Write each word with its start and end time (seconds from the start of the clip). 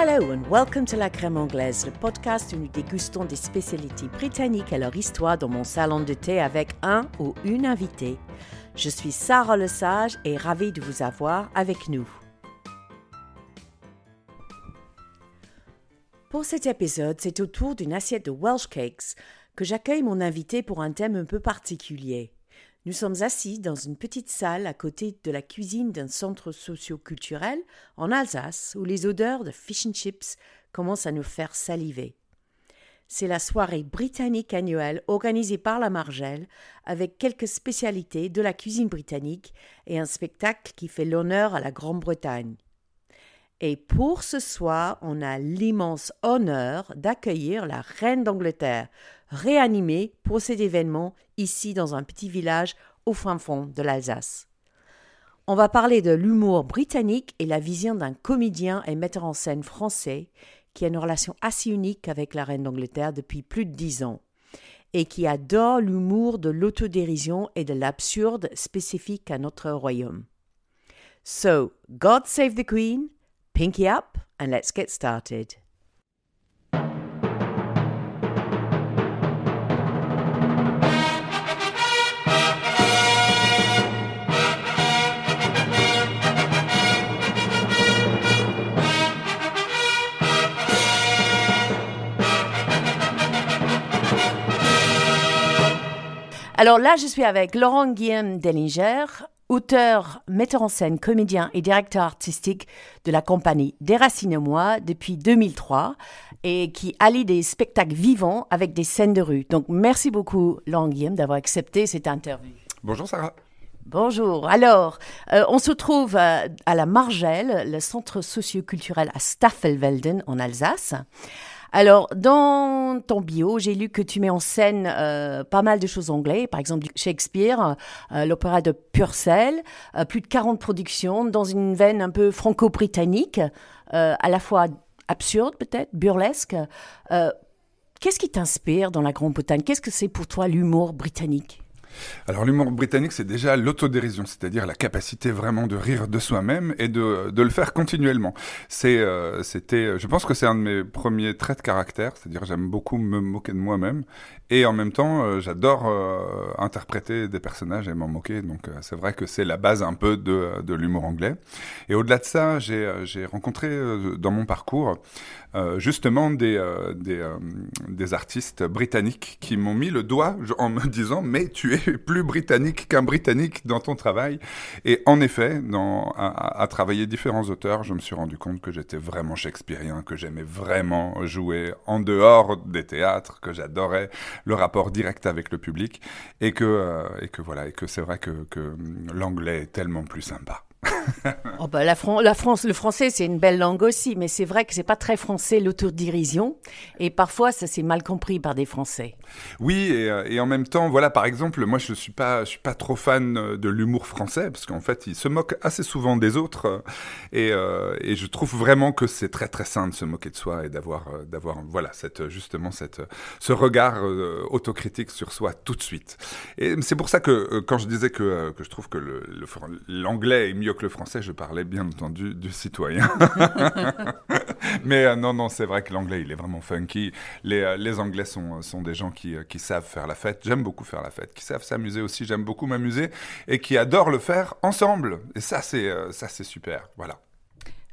Hello 0.00 0.30
and 0.30 0.48
welcome 0.48 0.84
to 0.84 0.96
La 0.96 1.10
Crème 1.10 1.36
Anglaise, 1.36 1.84
le 1.84 1.90
podcast 1.90 2.52
où 2.52 2.56
nous 2.56 2.68
dégustons 2.68 3.24
des 3.24 3.34
spécialités 3.34 4.06
britanniques 4.06 4.72
et 4.72 4.78
leur 4.78 4.94
histoire 4.94 5.36
dans 5.36 5.48
mon 5.48 5.64
salon 5.64 5.98
de 5.98 6.14
thé 6.14 6.38
avec 6.38 6.68
un 6.82 7.08
ou 7.18 7.34
une 7.44 7.66
invitée. 7.66 8.16
Je 8.76 8.90
suis 8.90 9.10
Sarah 9.10 9.56
Lesage 9.56 10.16
et 10.24 10.36
ravie 10.36 10.70
de 10.70 10.80
vous 10.80 11.02
avoir 11.02 11.50
avec 11.56 11.88
nous. 11.88 12.08
Pour 16.30 16.44
cet 16.44 16.66
épisode, 16.66 17.20
c'est 17.20 17.40
autour 17.40 17.74
d'une 17.74 17.92
assiette 17.92 18.26
de 18.26 18.30
Welsh 18.30 18.68
Cakes 18.68 19.16
que 19.56 19.64
j'accueille 19.64 20.04
mon 20.04 20.20
invité 20.20 20.62
pour 20.62 20.80
un 20.80 20.92
thème 20.92 21.16
un 21.16 21.24
peu 21.24 21.40
particulier. 21.40 22.32
Nous 22.88 22.94
sommes 22.94 23.20
assis 23.20 23.58
dans 23.58 23.74
une 23.74 23.98
petite 23.98 24.30
salle 24.30 24.66
à 24.66 24.72
côté 24.72 25.18
de 25.22 25.30
la 25.30 25.42
cuisine 25.42 25.92
d'un 25.92 26.08
centre 26.08 26.52
socio-culturel 26.52 27.58
en 27.98 28.10
Alsace 28.10 28.74
où 28.80 28.84
les 28.86 29.04
odeurs 29.04 29.44
de 29.44 29.50
fish 29.50 29.84
and 29.84 29.92
chips 29.92 30.38
commencent 30.72 31.04
à 31.04 31.12
nous 31.12 31.22
faire 31.22 31.54
saliver. 31.54 32.16
C'est 33.06 33.26
la 33.26 33.40
soirée 33.40 33.82
britannique 33.82 34.54
annuelle 34.54 35.02
organisée 35.06 35.58
par 35.58 35.80
la 35.80 35.90
Margelle 35.90 36.48
avec 36.86 37.18
quelques 37.18 37.46
spécialités 37.46 38.30
de 38.30 38.40
la 38.40 38.54
cuisine 38.54 38.88
britannique 38.88 39.52
et 39.86 39.98
un 39.98 40.06
spectacle 40.06 40.72
qui 40.74 40.88
fait 40.88 41.04
l'honneur 41.04 41.54
à 41.54 41.60
la 41.60 41.72
Grande-Bretagne. 41.72 42.56
Et 43.60 43.76
pour 43.76 44.22
ce 44.22 44.38
soir, 44.38 44.98
on 45.02 45.20
a 45.20 45.38
l'immense 45.38 46.10
honneur 46.22 46.90
d'accueillir 46.96 47.66
la 47.66 47.82
reine 47.82 48.24
d'Angleterre, 48.24 48.88
réanimée 49.30 50.12
pour 50.22 50.40
cet 50.40 50.60
événement 50.60 51.14
ici 51.36 51.74
dans 51.74 51.94
un 51.94 52.02
petit 52.02 52.28
village 52.28 52.74
au 53.06 53.12
fin 53.12 53.38
fond 53.38 53.66
de 53.66 53.82
l'Alsace. 53.82 54.48
On 55.46 55.54
va 55.54 55.68
parler 55.68 56.02
de 56.02 56.10
l'humour 56.10 56.64
britannique 56.64 57.34
et 57.38 57.46
la 57.46 57.58
vision 57.58 57.94
d'un 57.94 58.12
comédien 58.12 58.82
et 58.86 58.94
metteur 58.94 59.24
en 59.24 59.32
scène 59.32 59.62
français 59.62 60.30
qui 60.74 60.84
a 60.84 60.88
une 60.88 60.98
relation 60.98 61.34
assez 61.40 61.70
unique 61.70 62.08
avec 62.08 62.34
la 62.34 62.44
reine 62.44 62.62
d'Angleterre 62.62 63.12
depuis 63.12 63.42
plus 63.42 63.64
de 63.64 63.74
dix 63.74 64.02
ans 64.02 64.20
et 64.92 65.04
qui 65.04 65.26
adore 65.26 65.80
l'humour 65.80 66.38
de 66.38 66.50
l'autodérision 66.50 67.50
et 67.54 67.64
de 67.64 67.74
l'absurde 67.74 68.48
spécifique 68.54 69.30
à 69.30 69.38
notre 69.38 69.70
royaume. 69.70 70.24
So, 71.24 71.72
God 71.90 72.26
save 72.26 72.54
the 72.54 72.64
Queen, 72.64 73.08
pinky 73.52 73.88
up, 73.88 74.18
and 74.38 74.46
let's 74.46 74.72
get 74.74 74.88
started. 74.88 75.56
Alors 96.60 96.80
là, 96.80 96.96
je 96.96 97.06
suis 97.06 97.22
avec 97.22 97.54
Laurent 97.54 97.86
Guillaume 97.86 98.40
Dellinger, 98.40 99.04
auteur, 99.48 100.24
metteur 100.26 100.62
en 100.62 100.68
scène, 100.68 100.98
comédien 100.98 101.50
et 101.54 101.62
directeur 101.62 102.02
artistique 102.02 102.66
de 103.04 103.12
la 103.12 103.22
compagnie 103.22 103.76
Déracine-moi 103.80 104.80
depuis 104.80 105.16
2003 105.16 105.94
et 106.42 106.72
qui 106.72 106.96
allie 106.98 107.24
des 107.24 107.44
spectacles 107.44 107.94
vivants 107.94 108.48
avec 108.50 108.72
des 108.72 108.82
scènes 108.82 109.12
de 109.12 109.22
rue. 109.22 109.46
Donc 109.48 109.66
merci 109.68 110.10
beaucoup 110.10 110.58
Laurent 110.66 110.88
Guillaume 110.88 111.14
d'avoir 111.14 111.38
accepté 111.38 111.86
cette 111.86 112.08
interview. 112.08 112.50
Bonjour 112.82 113.06
Sarah. 113.06 113.34
Bonjour. 113.86 114.48
Alors, 114.48 114.98
euh, 115.32 115.44
on 115.48 115.60
se 115.60 115.70
trouve 115.70 116.16
à, 116.16 116.46
à 116.66 116.74
la 116.74 116.86
Margelle, 116.86 117.70
le 117.70 117.78
centre 117.78 118.20
socioculturel 118.20 119.12
à 119.14 119.20
Staffelvelden 119.20 120.24
en 120.26 120.40
Alsace. 120.40 120.94
Alors, 121.72 122.08
dans 122.14 123.00
ton 123.06 123.20
bio, 123.20 123.58
j'ai 123.58 123.74
lu 123.74 123.88
que 123.88 124.00
tu 124.00 124.20
mets 124.20 124.30
en 124.30 124.38
scène 124.38 124.86
euh, 124.90 125.44
pas 125.44 125.62
mal 125.62 125.78
de 125.78 125.86
choses 125.86 126.10
anglais, 126.10 126.46
par 126.46 126.60
exemple 126.60 126.86
Shakespeare, 126.96 127.76
euh, 128.12 128.24
l'opéra 128.24 128.62
de 128.62 128.72
Purcell, 128.72 129.62
euh, 129.94 130.04
plus 130.04 130.20
de 130.20 130.26
40 130.26 130.58
productions 130.60 131.24
dans 131.24 131.44
une 131.44 131.74
veine 131.74 132.00
un 132.00 132.10
peu 132.10 132.30
franco-britannique, 132.30 133.40
à 133.90 134.28
la 134.28 134.38
fois 134.38 134.66
absurde 135.08 135.56
peut-être, 135.56 135.88
burlesque. 135.94 136.54
Qu'est-ce 137.10 138.18
qui 138.18 138.28
t'inspire 138.28 138.90
dans 138.90 139.00
la 139.00 139.12
Grande-Bretagne? 139.12 139.62
Qu'est-ce 139.62 139.80
que 139.80 139.90
c'est 139.90 140.08
pour 140.08 140.26
toi 140.26 140.46
l'humour 140.46 140.92
britannique? 140.92 141.62
Alors 142.26 142.44
l'humour 142.44 142.70
britannique, 142.70 143.12
c'est 143.12 143.24
déjà 143.26 143.56
l'autodérision, 143.56 144.24
c'est-à-dire 144.26 144.66
la 144.66 144.74
capacité 144.74 145.30
vraiment 145.30 145.66
de 145.66 145.76
rire 145.76 146.08
de 146.08 146.18
soi-même 146.18 146.74
et 146.78 146.88
de, 146.88 147.30
de 147.30 147.42
le 147.42 147.50
faire 147.50 147.72
continuellement. 147.72 148.34
C'est, 148.68 148.98
euh, 148.98 149.42
c'était, 149.42 149.98
je 149.98 150.06
pense 150.06 150.24
que 150.24 150.34
c'est 150.34 150.46
un 150.46 150.54
de 150.54 150.60
mes 150.60 150.84
premiers 150.84 151.36
traits 151.36 151.58
de 151.58 151.62
caractère, 151.62 152.12
c'est-à-dire 152.16 152.44
j'aime 152.44 152.68
beaucoup 152.68 152.98
me 152.98 153.20
moquer 153.20 153.52
de 153.52 153.58
moi-même 153.58 154.04
et 154.50 154.64
en 154.64 154.72
même 154.72 154.92
temps, 154.92 155.22
euh, 155.22 155.40
j'adore 155.40 155.86
euh, 155.86 156.52
interpréter 156.58 157.28
des 157.28 157.40
personnages 157.40 157.88
et 157.88 157.94
m'en 157.94 158.08
moquer. 158.08 158.42
Donc 158.42 158.68
c'est 158.80 158.96
vrai 158.96 159.12
que 159.12 159.26
c'est 159.26 159.44
la 159.44 159.56
base 159.56 159.82
un 159.82 159.94
peu 159.94 160.16
de, 160.16 160.62
de 160.62 160.74
l'humour 160.74 161.04
anglais. 161.04 161.34
Et 161.88 161.94
au-delà 161.94 162.18
de 162.18 162.24
ça, 162.24 162.58
j'ai, 162.58 162.92
j'ai 163.04 163.26
rencontré 163.26 163.68
dans 164.18 164.30
mon 164.30 164.46
parcours 164.46 164.98
justement 165.78 166.30
des, 166.30 166.62
des, 166.94 167.26
des 167.88 168.14
artistes 168.14 168.62
britanniques 168.62 169.38
qui 169.40 169.56
m'ont 169.56 169.74
mis 169.74 169.90
le 169.90 170.02
doigt 170.02 170.36
en 170.58 170.68
me 170.68 170.86
disant 170.86 171.22
mais 171.22 171.48
tu 171.48 171.74
es 171.74 171.98
plus 171.98 172.22
britannique 172.22 172.88
qu'un 172.88 173.02
britannique 173.02 173.66
dans 173.66 173.80
ton 173.80 173.96
travail. 173.96 174.38
Et 174.84 175.02
en 175.06 175.20
effet, 175.20 175.60
dans, 175.60 176.12
à, 176.16 176.66
travailler 176.68 177.06
différents 177.06 177.44
auteurs, 177.44 177.82
je 177.82 177.94
me 177.94 177.98
suis 177.98 178.14
rendu 178.14 178.38
compte 178.38 178.60
que 178.60 178.70
j'étais 178.70 178.96
vraiment 178.96 179.36
shakespearien, 179.36 180.02
que 180.02 180.16
j'aimais 180.16 180.42
vraiment 180.42 181.26
jouer 181.26 181.74
en 181.86 182.00
dehors 182.00 182.56
des 182.58 182.84
théâtres, 182.84 183.40
que 183.40 183.52
j'adorais 183.52 184.10
le 184.44 184.54
rapport 184.54 184.90
direct 184.90 185.26
avec 185.26 185.50
le 185.50 185.58
public, 185.58 186.00
et 186.40 186.52
que, 186.52 186.64
euh, 186.64 187.08
et 187.20 187.28
que 187.28 187.42
voilà, 187.42 187.68
et 187.68 187.72
que 187.72 187.86
c'est 187.86 188.00
vrai 188.02 188.18
que, 188.18 188.44
que 188.50 188.76
l'anglais 189.12 189.62
est 189.62 189.72
tellement 189.72 190.04
plus 190.04 190.22
sympa. 190.22 190.64
oh 191.58 191.66
bah 191.66 191.84
la, 191.84 191.94
France, 191.94 192.64
le 192.64 192.72
français, 192.72 193.10
c'est 193.10 193.24
une 193.24 193.38
belle 193.38 193.58
langue 193.58 193.82
aussi, 193.82 194.14
mais 194.16 194.28
c'est 194.28 194.44
vrai 194.44 194.64
que 194.64 194.74
c'est 194.74 194.84
pas 194.84 194.96
très 194.96 195.16
français 195.16 195.60
l'autodirision, 195.60 196.56
et 197.00 197.10
parfois 197.10 197.52
ça 197.52 197.66
c'est 197.66 197.82
mal 197.82 198.02
compris 198.02 198.38
par 198.38 198.54
des 198.54 198.64
Français. 198.64 199.16
Oui, 199.60 199.90
et, 199.90 200.10
euh, 200.10 200.42
en 200.42 200.46
même 200.46 200.66
temps, 200.66 200.88
voilà, 200.88 201.10
par 201.10 201.24
exemple, 201.24 201.64
moi 201.66 201.78
je 201.78 201.92
suis 201.94 202.12
pas, 202.12 202.44
je 202.44 202.50
suis 202.50 202.58
pas 202.58 202.74
trop 202.74 202.96
fan 202.96 203.36
euh, 203.36 203.56
de 203.56 203.68
l'humour 203.68 204.06
français 204.06 204.50
parce 204.50 204.66
qu'en 204.66 204.80
fait, 204.80 205.06
il 205.06 205.14
se 205.14 205.28
moque 205.28 205.56
assez 205.62 205.82
souvent 205.82 206.16
des 206.16 206.36
autres, 206.36 206.82
euh, 207.34 207.96
et, 208.00 208.14
je 208.14 208.26
trouve 208.26 208.54
vraiment 208.56 208.92
que 208.92 209.06
c'est 209.06 209.28
très 209.28 209.48
très 209.48 209.64
sain 209.64 209.88
de 209.88 209.94
se 209.94 210.04
moquer 210.04 210.30
de 210.30 210.36
soi 210.36 210.66
et 210.66 210.68
d'avoir, 210.68 211.06
d'avoir, 211.26 211.62
voilà, 211.66 211.90
justement 212.28 212.70
cette, 212.70 213.00
ce 213.38 213.52
regard 213.52 214.02
autocritique 214.50 215.10
sur 215.10 215.32
soi 215.32 215.54
tout 215.54 215.74
de 215.74 215.82
suite. 215.82 216.16
Et 216.58 216.74
c'est 216.82 216.96
pour 216.96 217.08
ça 217.08 217.20
que 217.20 217.60
quand 217.60 217.78
je 217.78 217.86
disais 217.86 218.10
que, 218.10 218.50
que 218.50 218.64
je 218.64 218.70
trouve 218.70 218.88
que 218.88 218.98
l'anglais 219.86 220.50
est 220.50 220.54
mieux 220.54 220.67
que 220.74 220.82
le 220.82 220.88
français, 220.88 221.22
je 221.22 221.32
parlais 221.32 221.64
bien 221.64 221.86
entendu 221.86 222.34
du 222.34 222.50
citoyen. 222.50 223.08
Mais 224.84 225.04
euh, 225.04 225.16
non, 225.16 225.34
non, 225.34 225.48
c'est 225.48 225.66
vrai 225.66 225.82
que 225.82 225.92
l'anglais, 225.92 226.22
il 226.22 226.32
est 226.32 226.34
vraiment 226.34 226.60
funky. 226.60 227.12
Les, 227.44 227.60
euh, 227.62 227.98
Anglais 227.98 228.24
sont, 228.24 228.62
sont 228.62 228.82
des 228.82 228.94
gens 228.94 229.10
qui, 229.10 229.36
euh, 229.36 229.44
qui 229.44 229.58
savent 229.58 229.84
faire 229.84 230.06
la 230.06 230.14
fête. 230.14 230.40
J'aime 230.44 230.62
beaucoup 230.62 230.84
faire 230.84 231.02
la 231.02 231.10
fête. 231.10 231.34
Qui 231.34 231.44
savent 231.44 231.62
s'amuser 231.62 232.00
aussi. 232.00 232.24
J'aime 232.24 232.44
beaucoup 232.44 232.66
m'amuser. 232.66 233.10
Et 233.46 233.58
qui 233.60 233.76
adorent 233.78 234.10
le 234.10 234.18
faire 234.18 234.54
ensemble. 234.62 235.20
Et 235.34 235.40
ça, 235.40 235.62
c'est 235.62 235.88
ça 236.12 236.28
c'est 236.28 236.44
super. 236.44 236.88
Voilà. 236.96 237.18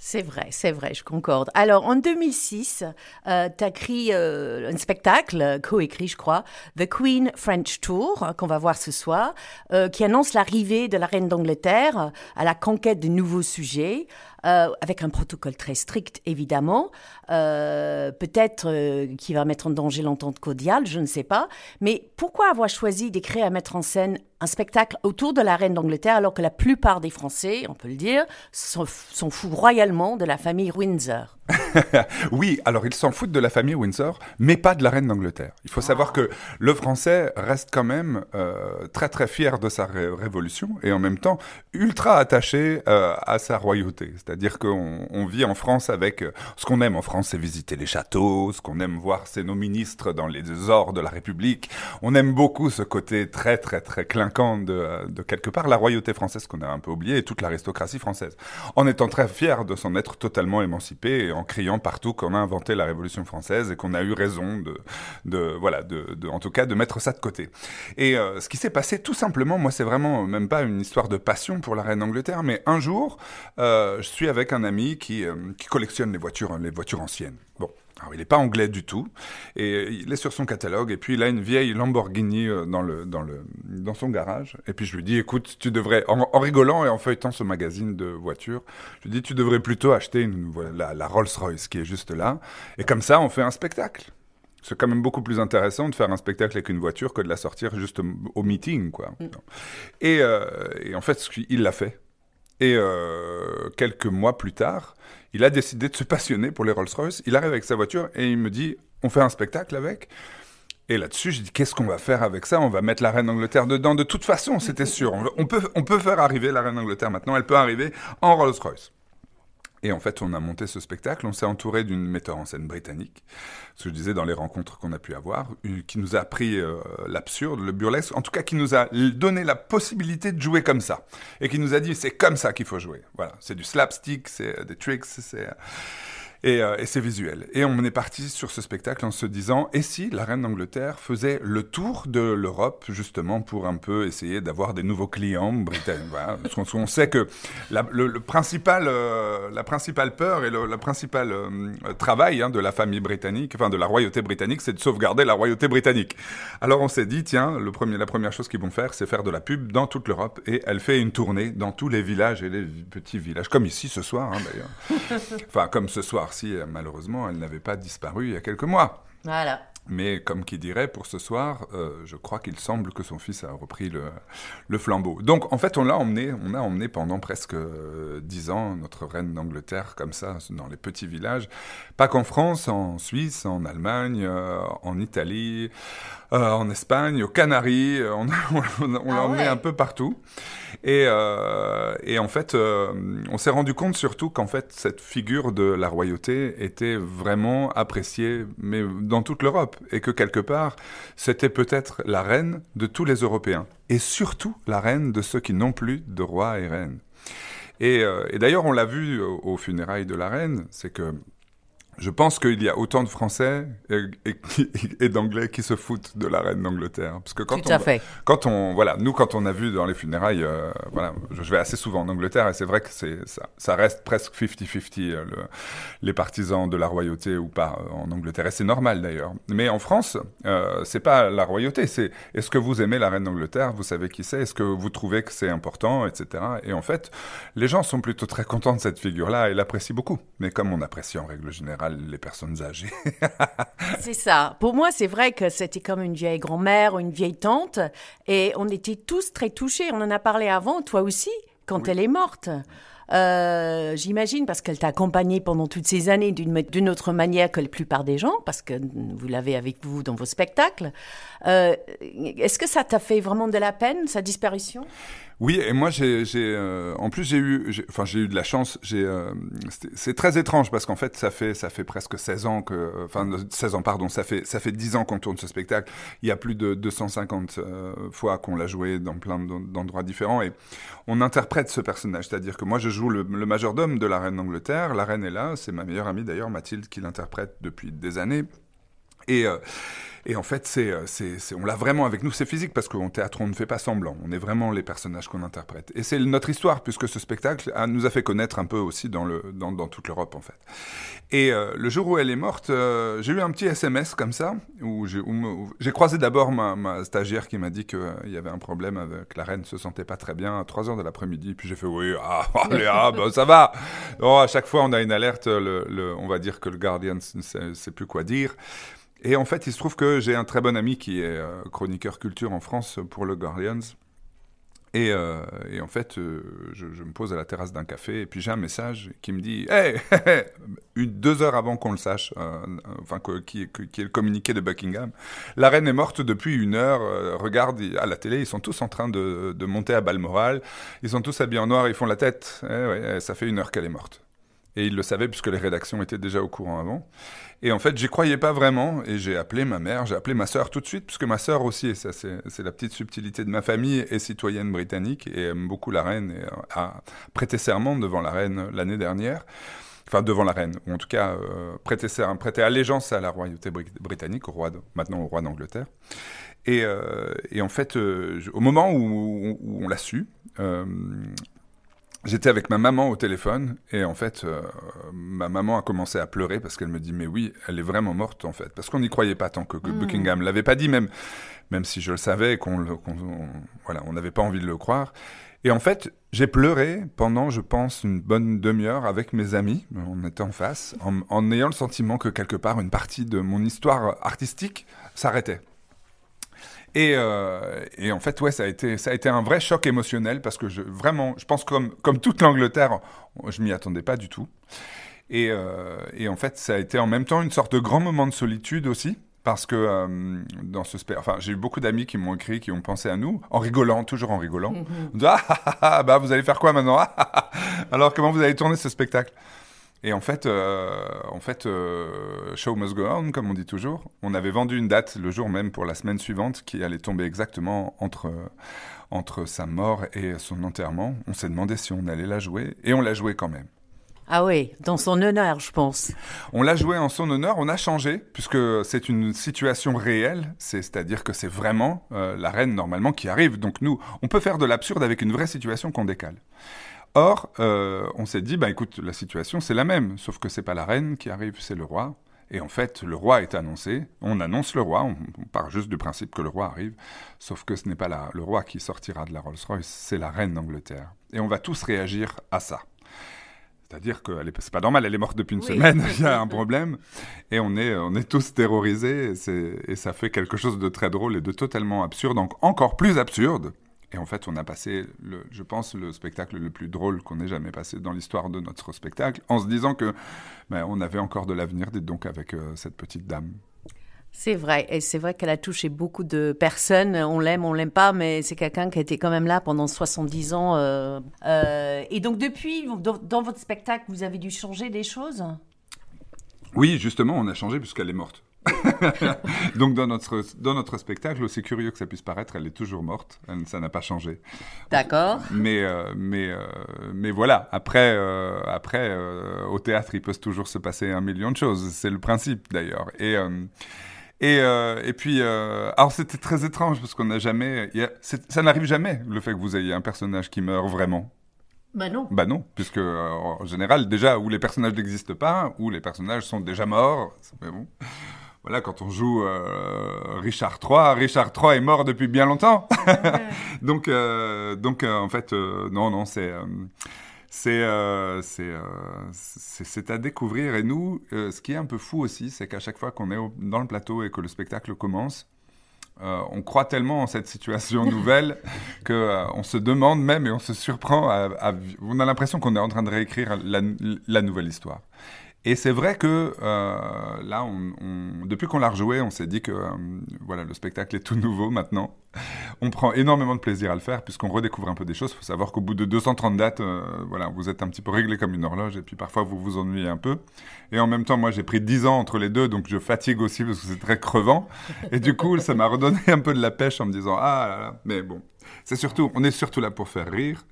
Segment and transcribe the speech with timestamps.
[0.07, 1.49] C'est vrai, c'est vrai, je concorde.
[1.55, 2.83] Alors, en 2006,
[3.25, 6.43] euh, tu as écrit euh, un spectacle, coécrit, je crois,
[6.77, 9.33] The Queen French Tour, qu'on va voir ce soir,
[9.73, 14.05] euh, qui annonce l'arrivée de la reine d'Angleterre à la conquête de nouveaux sujets,
[14.45, 16.91] euh, avec un protocole très strict, évidemment,
[17.31, 21.49] euh, peut-être euh, qui va mettre en danger l'entente cordiale, je ne sais pas.
[21.81, 25.73] Mais pourquoi avoir choisi d'écrire à mettre en scène un spectacle autour de la reine
[25.73, 30.25] d'Angleterre alors que la plupart des Français, on peut le dire, sont fous royalement de
[30.25, 31.37] la famille Windsor?
[32.31, 35.53] Oui, alors ils s'en foutent de la famille Windsor, mais pas de la reine d'Angleterre.
[35.63, 39.85] Il faut savoir que le français reste quand même euh, très très fier de sa
[39.85, 41.37] révolution et en même temps
[41.73, 44.13] ultra attaché euh, à sa royauté.
[44.35, 47.77] C'est-à-dire qu'on on vit en France avec euh, ce qu'on aime en France, c'est visiter
[47.77, 51.69] les châteaux, ce qu'on aime voir, c'est nos ministres dans les ors de la République.
[52.01, 56.47] On aime beaucoup ce côté très très très clinquant de, quelque part la royauté française
[56.47, 58.35] qu'on a un peu oublié et toute l'aristocratie française.
[58.75, 62.37] En étant très fier de s'en être totalement émancipé et en criant partout qu'on a
[62.37, 64.61] inventé la Révolution française et qu'on a eu raison
[65.23, 65.79] de, voilà,
[66.29, 67.49] en tout cas de mettre ça de côté.
[67.95, 71.07] Et euh, ce qui s'est passé tout simplement, moi c'est vraiment même pas une histoire
[71.07, 73.17] de passion pour la reine d'Angleterre, mais un jour,
[73.59, 77.37] euh, je suis avec un ami qui, euh, qui collectionne les voitures, les voitures anciennes.
[77.59, 77.69] Bon.
[78.01, 79.07] Alors, il n'est pas anglais du tout,
[79.55, 82.81] et il est sur son catalogue, et puis il a une vieille Lamborghini euh, dans,
[82.81, 86.29] le, dans, le, dans son garage, et puis je lui dis, écoute, tu devrais, en,
[86.33, 88.63] en rigolant et en feuilletant ce magazine de voitures,
[88.99, 92.41] je lui dis, tu devrais plutôt acheter une, la, la Rolls-Royce qui est juste là,
[92.77, 94.11] et comme ça, on fait un spectacle
[94.65, 97.29] c'est quand même beaucoup plus intéressant de faire un spectacle avec une voiture que de
[97.29, 98.01] la sortir juste
[98.33, 99.13] au meeting, quoi.
[99.19, 99.25] Mm.
[100.01, 100.47] Et, euh,
[100.81, 101.99] et, en fait, il l'a fait.
[102.59, 104.95] Et euh, quelques mois plus tard,
[105.33, 107.21] il a décidé de se passionner pour les Rolls-Royce.
[107.25, 110.07] Il arrive avec sa voiture et il me dit, on fait un spectacle avec.
[110.87, 112.61] Et là-dessus, je dis, qu'est-ce qu'on va faire avec ça?
[112.61, 113.95] On va mettre la reine d'Angleterre dedans.
[113.95, 115.13] De toute façon, c'était sûr.
[115.37, 117.35] On peut, on peut faire arriver la reine d'Angleterre maintenant.
[117.35, 117.91] Elle peut arriver
[118.21, 118.91] en Rolls-Royce.
[119.85, 122.65] Et en fait, on a monté ce spectacle, on s'est entouré d'une metteur en scène
[122.65, 123.23] britannique,
[123.75, 125.51] ce que je disais dans les rencontres qu'on a pu avoir,
[125.85, 126.77] qui nous a appris euh,
[127.07, 130.81] l'absurde, le burlesque, en tout cas qui nous a donné la possibilité de jouer comme
[130.81, 131.05] ça.
[131.39, 133.03] Et qui nous a dit, c'est comme ça qu'il faut jouer.
[133.15, 135.47] Voilà, c'est du slapstick, c'est des tricks, c'est...
[136.45, 137.47] Euh, et, c'est visuel.
[137.53, 140.99] Et on est parti sur ce spectacle en se disant, et si la reine d'Angleterre
[140.99, 146.05] faisait le tour de l'Europe, justement, pour un peu essayer d'avoir des nouveaux clients britanniques?
[146.09, 146.37] Voilà.
[146.41, 147.27] Parce qu'on sait que
[147.71, 152.59] la, le, principal, euh, la principale peur et le, le principal euh, travail hein, de
[152.59, 156.15] la famille britannique, enfin de la royauté britannique, c'est de sauvegarder la royauté britannique.
[156.61, 159.23] Alors on s'est dit, tiens, le premier, la première chose qu'ils vont faire, c'est faire
[159.23, 160.39] de la pub dans toute l'Europe.
[160.45, 163.87] Et elle fait une tournée dans tous les villages et les petits villages, comme ici
[163.87, 165.09] ce soir, hein, d'ailleurs.
[165.47, 168.63] enfin, comme ce soir si euh, malheureusement elle n'avait pas disparu il y a quelques
[168.63, 169.03] mois.
[169.23, 169.61] Voilà.
[169.87, 173.43] Mais comme qui dirait, pour ce soir, euh, je crois qu'il semble que son fils
[173.43, 174.05] a repris le,
[174.67, 175.21] le flambeau.
[175.21, 179.05] Donc en fait, on l'a emmené, on a emmené pendant presque euh, dix ans notre
[179.05, 181.49] reine d'Angleterre comme ça dans les petits villages,
[181.97, 185.69] pas qu'en France, en Suisse, en Allemagne, en Italie,
[186.31, 188.25] en Espagne, aux Canaries, on,
[188.81, 190.19] on, on l'a ah emmené un peu partout.
[190.83, 191.05] Et,
[192.07, 192.93] et en fait, euh,
[193.31, 198.45] on s'est rendu compte surtout qu'en fait, cette figure de la royauté était vraiment appréciée,
[198.59, 200.75] mais dans toute l'Europe, et que quelque part,
[201.15, 205.53] c'était peut-être la reine de tous les Européens, et surtout la reine de ceux qui
[205.53, 206.99] n'ont plus de roi et reine.
[207.79, 211.11] Et, euh, et d'ailleurs, on l'a vu aux funérailles de la reine, c'est que
[211.97, 214.35] je pense qu'il y a autant de Français et, et,
[215.05, 217.19] et d'Anglais qui se foutent de la reine d'Angleterre.
[217.23, 218.01] Parce que quand Tout on, à fait.
[218.23, 221.51] quand on, voilà, nous quand on a vu dans les funérailles, euh, voilà, je, je
[221.51, 225.11] vais assez souvent en Angleterre et c'est vrai que c'est ça, ça reste presque 50-50
[225.11, 225.37] euh, le,
[226.01, 229.33] les partisans de la royauté ou pas euh, en Angleterre et c'est normal d'ailleurs.
[229.47, 230.17] Mais en France,
[230.83, 234.23] c'est pas la royauté, c'est est-ce que vous aimez la reine d'Angleterre, vous savez qui
[234.23, 236.43] c'est, est-ce que vous trouvez que c'est important, etc.
[236.63, 237.11] Et en fait,
[237.55, 240.19] les gens sont plutôt très contents de cette figure-là et l'apprécient beaucoup.
[240.39, 242.91] Mais comme on apprécie en règle générale les personnes âgées.
[243.99, 244.57] c'est ça.
[244.59, 247.79] Pour moi, c'est vrai que c'était comme une vieille grand-mère ou une vieille tante.
[248.27, 249.89] Et on était tous très touchés.
[249.93, 251.31] On en a parlé avant, toi aussi,
[251.65, 251.89] quand oui.
[251.89, 252.49] elle est morte.
[253.13, 257.67] Euh, J'imagine parce qu'elle t'a accompagné pendant toutes ces années d'une autre manière que la
[257.67, 260.91] plupart des gens, parce que vous l'avez avec vous dans vos spectacles.
[261.45, 264.85] Euh, Est-ce que ça t'a fait vraiment de la peine, sa disparition?
[265.41, 268.79] Oui, et moi, j'ai, euh, en plus, j'ai eu, enfin, j'ai eu de la chance.
[268.81, 269.33] J'ai, euh,
[269.93, 273.29] c'est très étrange parce qu'en fait, ça fait, ça fait presque 16 ans que, enfin,
[273.49, 275.91] 16 ans, pardon, ça fait, ça fait 10 ans qu'on tourne ce spectacle.
[276.21, 280.41] Il y a plus de 250 euh, fois qu'on l'a joué dans plein d'endroits différents
[280.41, 280.53] et
[281.07, 282.29] on interprète ce personnage.
[282.29, 284.95] C'est-à-dire que moi, je joue le majordome de la reine d'Angleterre.
[284.95, 288.45] La reine est là, c'est ma meilleure amie d'ailleurs, Mathilde, qui l'interprète depuis des années.
[289.27, 289.57] Et euh,
[290.27, 292.31] et en fait, c'est, c'est, on l'a vraiment avec nous.
[292.31, 294.17] C'est physique parce qu'en théâtre, on ne fait pas semblant.
[294.25, 295.91] On est vraiment les personnages qu'on interprète.
[295.93, 299.07] Et c'est notre histoire, puisque ce spectacle a, nous a fait connaître un peu aussi
[299.07, 299.27] dans,
[299.87, 300.57] toute l'Europe, en fait.
[301.29, 304.33] Et euh, le jour où elle est morte, euh, j'ai eu un petit SMS comme
[304.33, 308.57] ça, où j'ai, croisé d'abord ma, stagiaire qui m'a dit qu'il euh, y avait un
[308.57, 311.53] problème avec la reine, se sentait pas très bien à 3 heures de l'après-midi.
[311.53, 313.71] Puis j'ai fait oui, ah, allez, ah, bah, ça va.
[314.19, 315.45] Oh, à chaque fois, on a une alerte.
[315.45, 318.55] Le, le, on va dire que le Guardian ne sait plus quoi dire.
[319.25, 321.63] Et en fait, il se trouve que j'ai un très bon ami qui est euh,
[321.71, 323.79] chroniqueur culture en France pour le Guardians.
[324.93, 325.43] Et, euh,
[325.81, 328.55] en fait, euh, je, me pose à la terrasse d'un café et puis j'ai un
[328.55, 329.99] message qui me dit Hey,
[330.95, 332.33] une, deux heures avant qu'on le sache,
[333.01, 335.09] enfin, qui, qui, est le communiqué de Buckingham,
[335.57, 337.01] la reine est morte depuis une heure.
[337.41, 340.61] Regarde à la télé, ils sont tous en train de, monter à Balmoral.
[341.01, 342.61] Ils sont tous habillés en noir, ils font la tête.
[342.63, 344.24] Eh ouais, ça fait une heure qu'elle est morte.
[344.75, 347.07] Et il le savait puisque les rédactions étaient déjà au courant avant.
[347.61, 349.03] Et en fait, j'y croyais pas vraiment.
[349.05, 351.63] Et j'ai appelé ma mère, j'ai appelé ma sœur tout de suite, puisque ma sœur
[351.63, 355.67] aussi, et ça c'est la petite subtilité de ma famille, est citoyenne britannique et aime
[355.67, 357.01] beaucoup la reine et a
[357.33, 359.45] prêté serment devant la reine l'année dernière.
[360.07, 362.05] Enfin, devant la reine, ou en tout cas euh, prêté,
[362.39, 365.87] prêter allégeance à la royauté britannique, au roi maintenant au roi d'Angleterre.
[366.65, 370.27] Et, euh, en fait, euh, au moment où, on l'a su,
[370.59, 370.85] euh,
[372.25, 374.63] J'étais avec ma maman au téléphone et en fait, euh,
[375.13, 378.15] ma maman a commencé à pleurer parce qu'elle me dit mais oui, elle est vraiment
[378.15, 379.99] morte en fait, parce qu'on n'y croyait pas tant que, que mm.
[379.99, 381.07] Buckingham l'avait pas dit même,
[381.69, 382.83] même si je le savais qu'on
[383.85, 385.13] voilà, on n'avait pas envie de le croire.
[385.63, 389.85] Et en fait, j'ai pleuré pendant, je pense, une bonne demi-heure avec mes amis.
[389.95, 393.39] On était en face, en, en ayant le sentiment que quelque part une partie de
[393.39, 395.61] mon histoire artistique s'arrêtait.
[396.95, 399.85] Et, euh, et, en fait, ouais, ça a été, ça a été un vrai choc
[399.85, 402.99] émotionnel parce que je, vraiment, je pense comme, comme toute l'Angleterre,
[403.47, 404.47] je m'y attendais pas du tout.
[405.29, 407.99] Et, euh, et, en fait, ça a été en même temps une sorte de grand
[407.99, 409.17] moment de solitude aussi.
[409.43, 410.07] Parce que euh,
[410.63, 413.41] dans ce enfin, j'ai eu beaucoup d'amis qui m'ont écrit, qui ont pensé à nous,
[413.51, 414.73] en rigolant, toujours en rigolant.
[414.73, 415.23] Mm-hmm.
[415.23, 416.97] ah, ah, ah, ah, bah vous allez faire quoi maintenant?
[417.91, 419.31] Alors comment vous allez tourner ce spectacle?
[420.05, 424.03] Et en fait, euh, en fait euh, show must go on, comme on dit toujours.
[424.21, 427.23] On avait vendu une date le jour même pour la semaine suivante qui allait tomber
[427.23, 428.31] exactement entre,
[429.09, 431.15] entre sa mort et son enterrement.
[431.25, 433.65] On s'est demandé si on allait la jouer et on l'a jouée quand même.
[434.27, 436.11] Ah oui, dans son honneur, je pense.
[436.53, 441.23] On l'a joué en son honneur, on a changé, puisque c'est une situation réelle, c'est-à-dire
[441.23, 443.57] que c'est vraiment euh, la reine normalement qui arrive.
[443.57, 446.37] Donc nous, on peut faire de l'absurde avec une vraie situation qu'on décale.
[447.15, 450.61] Or, euh, on s'est dit, bah écoute, la situation c'est la même, sauf que c'est
[450.61, 452.15] pas la reine qui arrive, c'est le roi.
[452.51, 454.03] Et en fait, le roi est annoncé.
[454.21, 455.03] On annonce le roi.
[455.03, 455.15] On,
[455.51, 456.93] part juste du principe que le roi arrive.
[457.39, 460.53] Sauf que ce n'est pas le roi qui sortira de la Rolls-Royce, c'est la reine
[460.53, 461.09] d'Angleterre.
[461.33, 462.81] Et on va tous réagir à ça.
[463.89, 466.47] C'est-à-dire que c'est pas normal, elle est morte depuis une semaine, il y a un
[466.59, 466.97] problème.
[467.49, 469.33] Et on est, on est tous terrorisés.
[469.47, 472.97] Et, et ça fait quelque chose de très drôle et de totalement absurde, donc encore
[472.97, 473.73] plus absurde
[474.15, 477.41] et en fait, on a passé, le, je pense, le spectacle le plus drôle qu'on
[477.41, 480.13] ait jamais passé dans l'histoire de notre spectacle, en se disant que
[480.69, 483.51] ben, on avait encore de l'avenir, donc, avec euh, cette petite dame.
[484.31, 487.15] C'est vrai, et c'est vrai qu'elle a touché beaucoup de personnes.
[487.17, 489.87] On l'aime, on l'aime pas, mais c'est quelqu'un qui a été quand même là pendant
[489.87, 490.75] 70 ans.
[490.75, 492.87] Euh, euh, et donc depuis,
[493.21, 495.43] dans, votre spectacle, vous avez dû changer des choses?
[496.75, 498.43] Oui, justement, on a changé puisqu'elle est morte.
[499.75, 503.03] Donc dans notre, dans notre spectacle, aussi curieux que ça puisse paraître, elle est toujours
[503.03, 503.39] morte.
[503.65, 504.41] ça n'a pas changé.
[504.91, 505.39] D'accord.
[505.51, 506.65] Mais, euh, mais, euh,
[507.13, 509.15] mais voilà, après, euh, après
[509.69, 511.91] au théâtre, il peut toujours se passer un million de choses.
[511.91, 513.11] C'est le principe d'ailleurs.
[513.19, 513.35] Et,
[514.41, 517.91] et, et puis, alors c'était très étrange parce qu'on n'a jamais...
[518.21, 521.31] ça n'arrive jamais, le fait que vous ayez un personnage qui meurt vraiment.
[521.93, 522.27] Bah non.
[522.29, 526.59] Bah non, puisque en général, déjà, où les personnages n'existent pas, ou les personnages sont
[526.59, 527.33] déjà morts.
[527.61, 527.87] Mais bon
[528.65, 532.87] voilà, quand on joue euh, Richard III, Richard III est mort depuis bien longtemps.
[533.83, 536.51] donc, euh, donc euh, en fait, non, non, c'est
[537.51, 537.85] c'est
[539.31, 540.73] c'est à découvrir.
[540.73, 543.37] Et nous, ce qui est un peu fou aussi, c'est qu'à chaque fois qu'on est
[543.59, 545.47] dans le plateau et que le spectacle commence,
[546.19, 548.57] on croit tellement en cette situation nouvelle
[549.03, 551.29] que on se demande même et on se surprend.
[551.29, 553.81] À, on a l'impression qu'on est en train de réécrire la,
[554.27, 555.01] la nouvelle histoire.
[555.67, 556.97] Et c'est vrai que euh,
[557.43, 557.67] là,
[558.45, 559.89] depuis qu'on l'a rejoué, on s'est dit que euh,
[560.41, 562.15] voilà, le spectacle est tout nouveau maintenant.
[562.81, 565.31] On prend énormément de plaisir à le faire puisqu'on redécouvre un peu des choses.
[565.31, 568.11] Il faut savoir qu'au bout de 230 dates, euh, voilà, vous êtes un petit peu
[568.11, 570.37] réglé comme une horloge et puis parfois vous vous ennuyez un peu.
[570.91, 573.41] Et en même temps, moi, j'ai pris 10 ans entre les deux, donc je fatigue
[573.41, 574.67] aussi parce que c'est très crevant.
[575.11, 577.67] Et du coup, ça m'a redonné un peu de la pêche en me disant ah
[577.67, 578.01] là là.
[578.05, 578.39] Mais bon,
[578.83, 580.63] c'est surtout, on est surtout là pour faire rire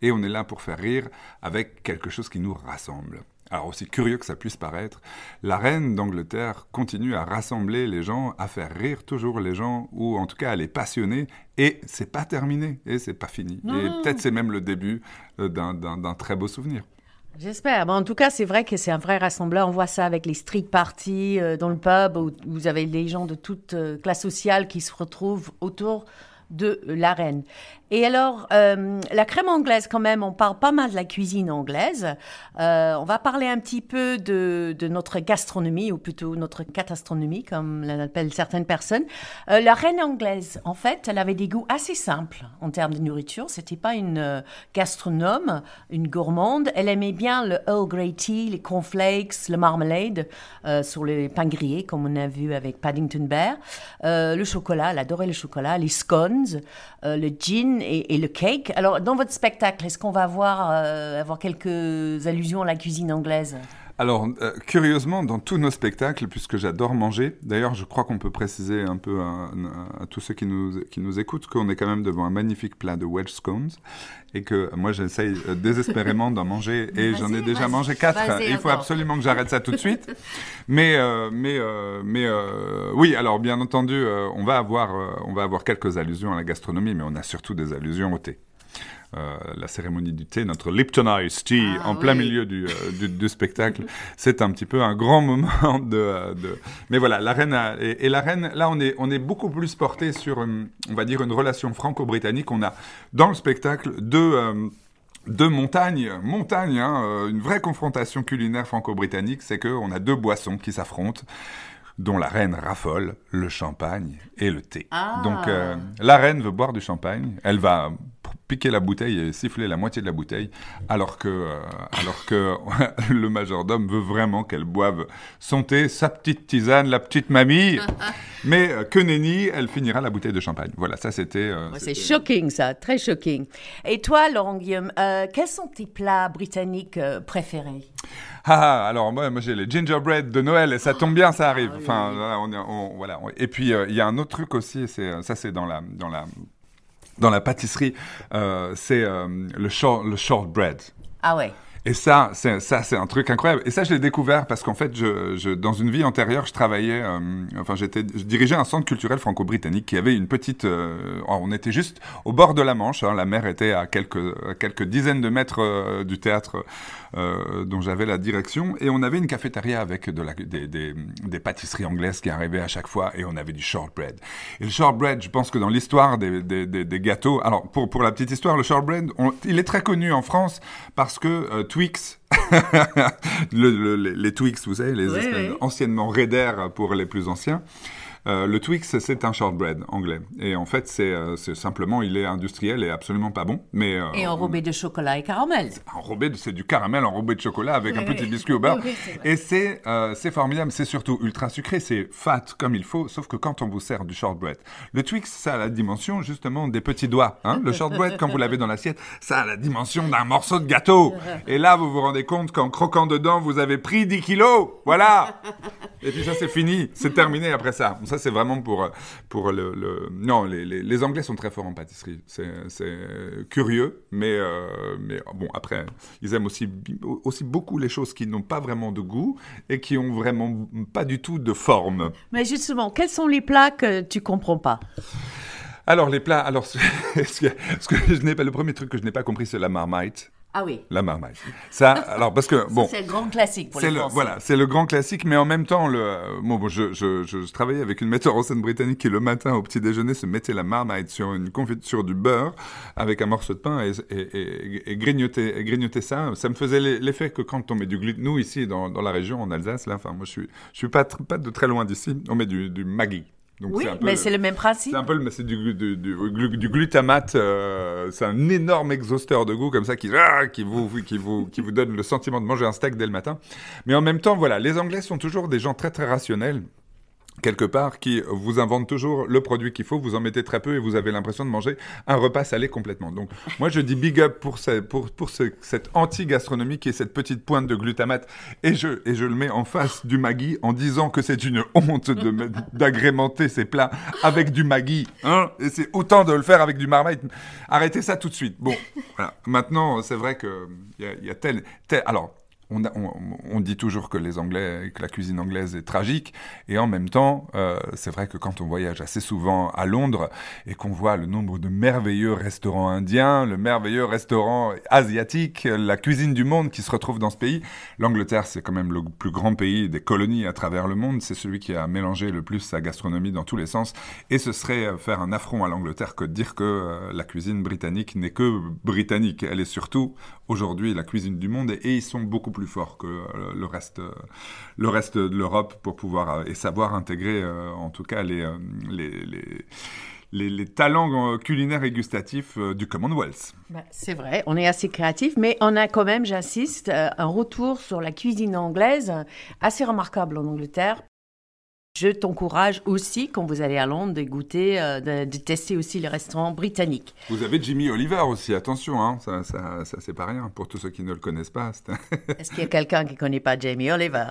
[0.00, 1.08] et on est là pour faire rire
[1.42, 3.24] avec quelque chose qui nous rassemble.
[3.50, 5.00] Alors aussi curieux que ça puisse paraître,
[5.42, 10.18] la reine d'Angleterre continue à rassembler les gens, à faire rire toujours les gens, ou
[10.18, 11.26] en tout cas à les passionner,
[11.56, 13.60] et c'est pas terminé, et c'est pas fini.
[13.64, 15.02] Et peut-être c'est même le début
[15.40, 16.82] euh, d'un très beau souvenir.
[17.38, 17.88] J'espère.
[17.88, 19.68] en tout cas, c'est vrai que c'est un vrai rassembleur.
[19.68, 23.06] On voit ça avec les street parties euh, dans le pub où vous avez les
[23.06, 26.04] gens de toute euh, classe sociale qui se retrouvent autour
[26.50, 27.44] de la reine.
[27.90, 31.50] Et alors, euh, la crème anglaise, quand même, on parle pas mal de la cuisine
[31.50, 32.16] anglaise.
[32.60, 37.84] Euh, on va parler un petit peu de, notre gastronomie, ou plutôt notre catastronomie, comme
[37.84, 39.04] l'appellent certaines personnes.
[39.50, 43.00] Euh, la reine anglaise, en fait, elle avait des goûts assez simples en termes de
[43.00, 43.48] nourriture.
[43.48, 46.70] C'était pas une gastronome, une gourmande.
[46.74, 50.28] Elle aimait bien le Earl Grey tea, les cornflakes, le marmalade
[50.82, 53.56] sur les pains grillés, comme on a vu avec Paddington Bear.
[54.02, 56.60] le chocolat, elle adorait le chocolat, les scones,
[57.02, 58.72] le gin et, le cake.
[58.76, 63.56] Alors, dans votre spectacle, est-ce qu'on va avoir, avoir quelques allusions à la cuisine anglaise?
[64.00, 68.30] Alors, euh, curieusement, dans tous nos spectacles, puisque j'adore manger, d'ailleurs, je crois qu'on peut
[68.30, 72.04] préciser un peu à, tous ceux qui nous, qui nous écoutent qu'on est quand même
[72.04, 73.70] devant un magnifique plat de Welsh scones
[74.34, 78.40] et que moi, j'essaye euh, désespérément d'en manger et j'en ai déjà mangé quatre.
[78.40, 80.08] il faut absolument que j'arrête ça tout de suite.
[80.68, 81.58] Mais, euh, mais,
[82.04, 82.28] mais
[82.94, 84.00] oui, alors bien entendu,
[84.34, 87.54] on va avoir, on va avoir quelques allusions à la gastronomie, mais on a surtout
[87.54, 88.38] des allusions au thé.
[89.16, 93.08] Euh, la cérémonie du thé, notre Lipton Ice Tea ah en plein milieu euh, du,
[93.08, 93.84] du, spectacle.
[94.18, 95.96] C'est un petit peu un grand moment de.
[95.96, 96.58] Euh, de...
[96.90, 100.12] Mais voilà, la reine et, la reine, là, on est, on est beaucoup plus porté
[100.12, 102.50] sur, on va dire, une relation franco-britannique.
[102.50, 102.74] On a
[103.14, 104.70] dans le spectacle deux.
[105.26, 110.70] deux montagnes, montagnes, hein, une vraie confrontation culinaire franco-britannique, c'est qu'on a deux boissons qui
[110.70, 111.22] s'affrontent
[111.98, 114.86] dont la reine raffole le champagne et le thé.
[114.90, 115.22] Ah.
[115.24, 115.46] Donc
[115.98, 117.90] la reine veut boire du champagne, elle va
[118.48, 120.50] piquer la bouteille et siffler la moitié de la bouteille,
[120.88, 121.60] alors que, euh,
[122.00, 122.54] alors que
[123.12, 125.06] le majordome veut vraiment qu'elle boive
[125.38, 127.78] son thé, sa petite tisane, la petite mamie.
[128.44, 130.70] Mais euh, que nenni, elle finira la bouteille de champagne.
[130.76, 131.38] Voilà, ça c'était.
[131.38, 133.46] Euh, c'est shocking, ça, très shocking.
[133.84, 137.90] Et toi, Laurent Guillaume, quels sont tes plats britanniques préférés?
[138.44, 141.50] Ah, ah, alors moi, moi j'ai les gingerbread de Noël et ça tombe bien, ça
[141.50, 141.72] arrive.
[141.74, 142.12] Ah enfin,
[142.68, 143.20] on, voilà.
[143.36, 146.08] Et puis il y a un autre truc aussi, c'est ça, c'est dans la dans
[146.08, 146.24] la
[147.18, 147.94] dans la pâtisserie,
[148.34, 150.80] euh, c'est euh, le, short, le shortbread.
[151.22, 151.52] Ah ouais.
[151.84, 153.62] Et ça, c'est ça, c'est un truc incroyable.
[153.64, 156.52] Et ça, je l'ai découvert parce qu'en fait, je, je, dans une vie antérieure, je
[156.52, 157.18] travaillais, euh,
[157.58, 161.72] enfin, j'étais, je dirigeais un centre culturel franco-britannique qui avait une petite, euh, on était
[161.72, 163.02] juste au bord de la Manche.
[163.02, 166.64] Hein, la mer était à quelques, quelques dizaines de mètres euh, du théâtre
[167.64, 172.20] dont j'avais la direction, et on avait une cafétéria avec des, des, des, pâtisseries anglaises
[172.20, 174.20] qui arrivaient à chaque fois, et on avait du shortbread.
[174.60, 178.02] Et le shortbread, je pense que dans l'histoire des, des, des, gâteaux, alors pour pour
[178.02, 179.10] la petite histoire, le shortbread,
[179.46, 180.60] il est très connu en France
[180.96, 182.18] parce que Twix,
[183.52, 185.08] les Twix, vous savez, les
[185.60, 187.62] anciennement Raider pour les plus anciens.
[188.28, 190.20] Euh, le Twix, c'est un shortbread anglais.
[190.38, 193.60] Et en fait, c'est euh, simplement, il est industriel et absolument pas bon.
[193.72, 195.70] Mais, euh, et enrobé de chocolat et caramel.
[195.94, 198.78] Enrobé, c'est du caramel enrobé de chocolat avec un petit biscuit au beurre.
[199.24, 199.80] et c'est
[200.14, 203.68] c'est formidable, c'est surtout ultra sucré, c'est fat comme il faut, sauf que quand on
[203.68, 204.56] vous sert du shortbread.
[204.92, 207.38] Le Twix, ça a la dimension justement des petits doigts.
[207.44, 207.60] Hein.
[207.64, 211.14] Le shortbread, quand vous l'avez dans l'assiette, ça a la dimension d'un morceau de gâteau.
[211.46, 214.68] Et là, vous vous rendez compte qu'en croquant dedans, vous avez pris 10 kilos.
[214.84, 215.40] Voilà.
[216.02, 216.90] Et puis ça, c'est fini.
[216.94, 217.98] C'est terminé après ça.
[218.04, 218.90] Ça, c'est vraiment pour,
[219.28, 220.08] pour le, le...
[220.12, 222.20] Non, les, les, les, Anglais sont très forts en pâtisserie.
[222.26, 225.86] C'est curieux, mais, euh, mais bon, après,
[226.22, 226.68] ils aiment aussi,
[227.24, 231.04] aussi beaucoup les choses qui n'ont pas vraiment de goût et qui ont vraiment pas
[231.04, 232.12] du tout de forme.
[232.32, 234.80] Mais justement, quels sont les plats que tu comprends pas?
[235.86, 237.46] Alors les plats, alors ce que,
[237.80, 239.70] ce que je n'ai pas, le premier truc que je n'ai pas compris, c'est la
[239.70, 240.30] marmite.
[240.58, 240.80] Ah oui.
[240.90, 241.34] La marmaille.
[241.70, 242.88] Ça, alors parce que bon.
[242.90, 245.66] C'est le grand classique pour les le, Voilà, c'est le grand classique, mais en même
[245.66, 249.20] temps, le bon, je, je, je, travaillais avec une metteur en scène britannique qui le
[249.20, 252.56] matin au petit déjeuner se mettait la marmite sur une confiture du beurre
[252.96, 256.32] avec un morceau de pain et, et, et, grignotait, grignotait ça.
[256.34, 259.12] Ça me faisait l'effet que quand on met du gluten, nous ici dans, dans la
[259.12, 261.84] région en Alsace, là, enfin moi je suis je suis pas pas de très loin
[261.84, 263.24] d'ici, on met du, du Maggi
[263.60, 264.92] oui, mais c'est le même principe.
[264.92, 269.70] C'est un peu c'est du, du, du, glutamate, euh, c'est un énorme exhausteur de goût
[269.70, 272.66] comme ça qui, ah, qui, vous, qui, vous, qui vous donne le sentiment de manger
[272.66, 273.38] un steak dès le matin.
[273.86, 276.62] Mais en même temps, voilà, les Anglais sont toujours des gens très très rationnels
[277.42, 280.76] quelque part qui vous invente toujours le produit qu'il faut, vous en mettez très peu
[280.76, 283.12] et vous avez l'impression de manger un repas salé complètement.
[283.12, 287.44] Donc moi je dis big up pour, pour, pour cette anti-gastronomie qui est cette petite
[287.44, 288.28] pointe de glutamate
[288.62, 291.64] et je, et je le mets en face du Maggi en disant que c'est une
[291.74, 292.10] honte
[292.72, 293.90] d'agrémenter ces plats
[294.22, 295.06] avec du Maggi.
[295.24, 297.20] Hein et c'est autant de le faire avec du marmite.
[297.68, 298.56] Arrêtez ça tout de suite.
[298.58, 298.74] Bon,
[299.16, 299.34] voilà.
[299.46, 300.50] Maintenant c'est vrai qu'il
[300.98, 302.02] y a, y a tel, tel...
[302.06, 302.34] Alors
[302.70, 306.34] on, dit toujours que les Anglais, que la cuisine anglaise est tragique,
[306.68, 310.28] et en même temps, euh, c'est vrai que quand on voyage assez souvent à Londres
[310.66, 316.34] et qu'on voit le nombre de merveilleux restaurants indiens, le merveilleux restaurant asiatique, la cuisine
[316.34, 317.62] du monde qui se retrouve dans ce pays,
[317.98, 321.34] l'Angleterre c'est quand même le plus grand pays des colonies à travers le monde, c'est
[321.34, 323.92] celui qui a mélangé le plus sa gastronomie dans tous les sens,
[324.30, 327.24] et ce serait euh, faire un affront à l'Angleterre que de dire que euh, la
[327.24, 330.14] cuisine britannique n'est que britannique, elle est surtout
[330.48, 333.66] aujourd'hui la cuisine du monde, et ils sont beaucoup plus plus fort que euh, le
[333.66, 334.10] reste, euh,
[334.76, 338.44] le reste de l'Europe pour pouvoir euh, et savoir intégrer en tout cas les,
[338.90, 343.54] les, les talents culinaires et gustatifs du Commonwealth.
[343.70, 347.78] Bah, c'est vrai, on est assez créatif, mais on a quand même, j'insiste, un retour
[347.78, 349.12] sur la cuisine anglaise
[349.60, 351.02] assez remarquable en Angleterre
[351.98, 356.06] je t'encourage aussi, quand vous allez à Londres, de goûter, euh, de, tester aussi les
[356.06, 357.14] restaurants britanniques.
[357.28, 360.78] Vous avez Jimmy Oliver aussi, attention, hein, ça, ça, ça c'est pas rien pour tous
[360.78, 361.72] ceux qui ne le connaissent pas.
[362.38, 364.26] Est-ce qu'il y a quelqu'un qui ne connaît pas Jamie Oliver?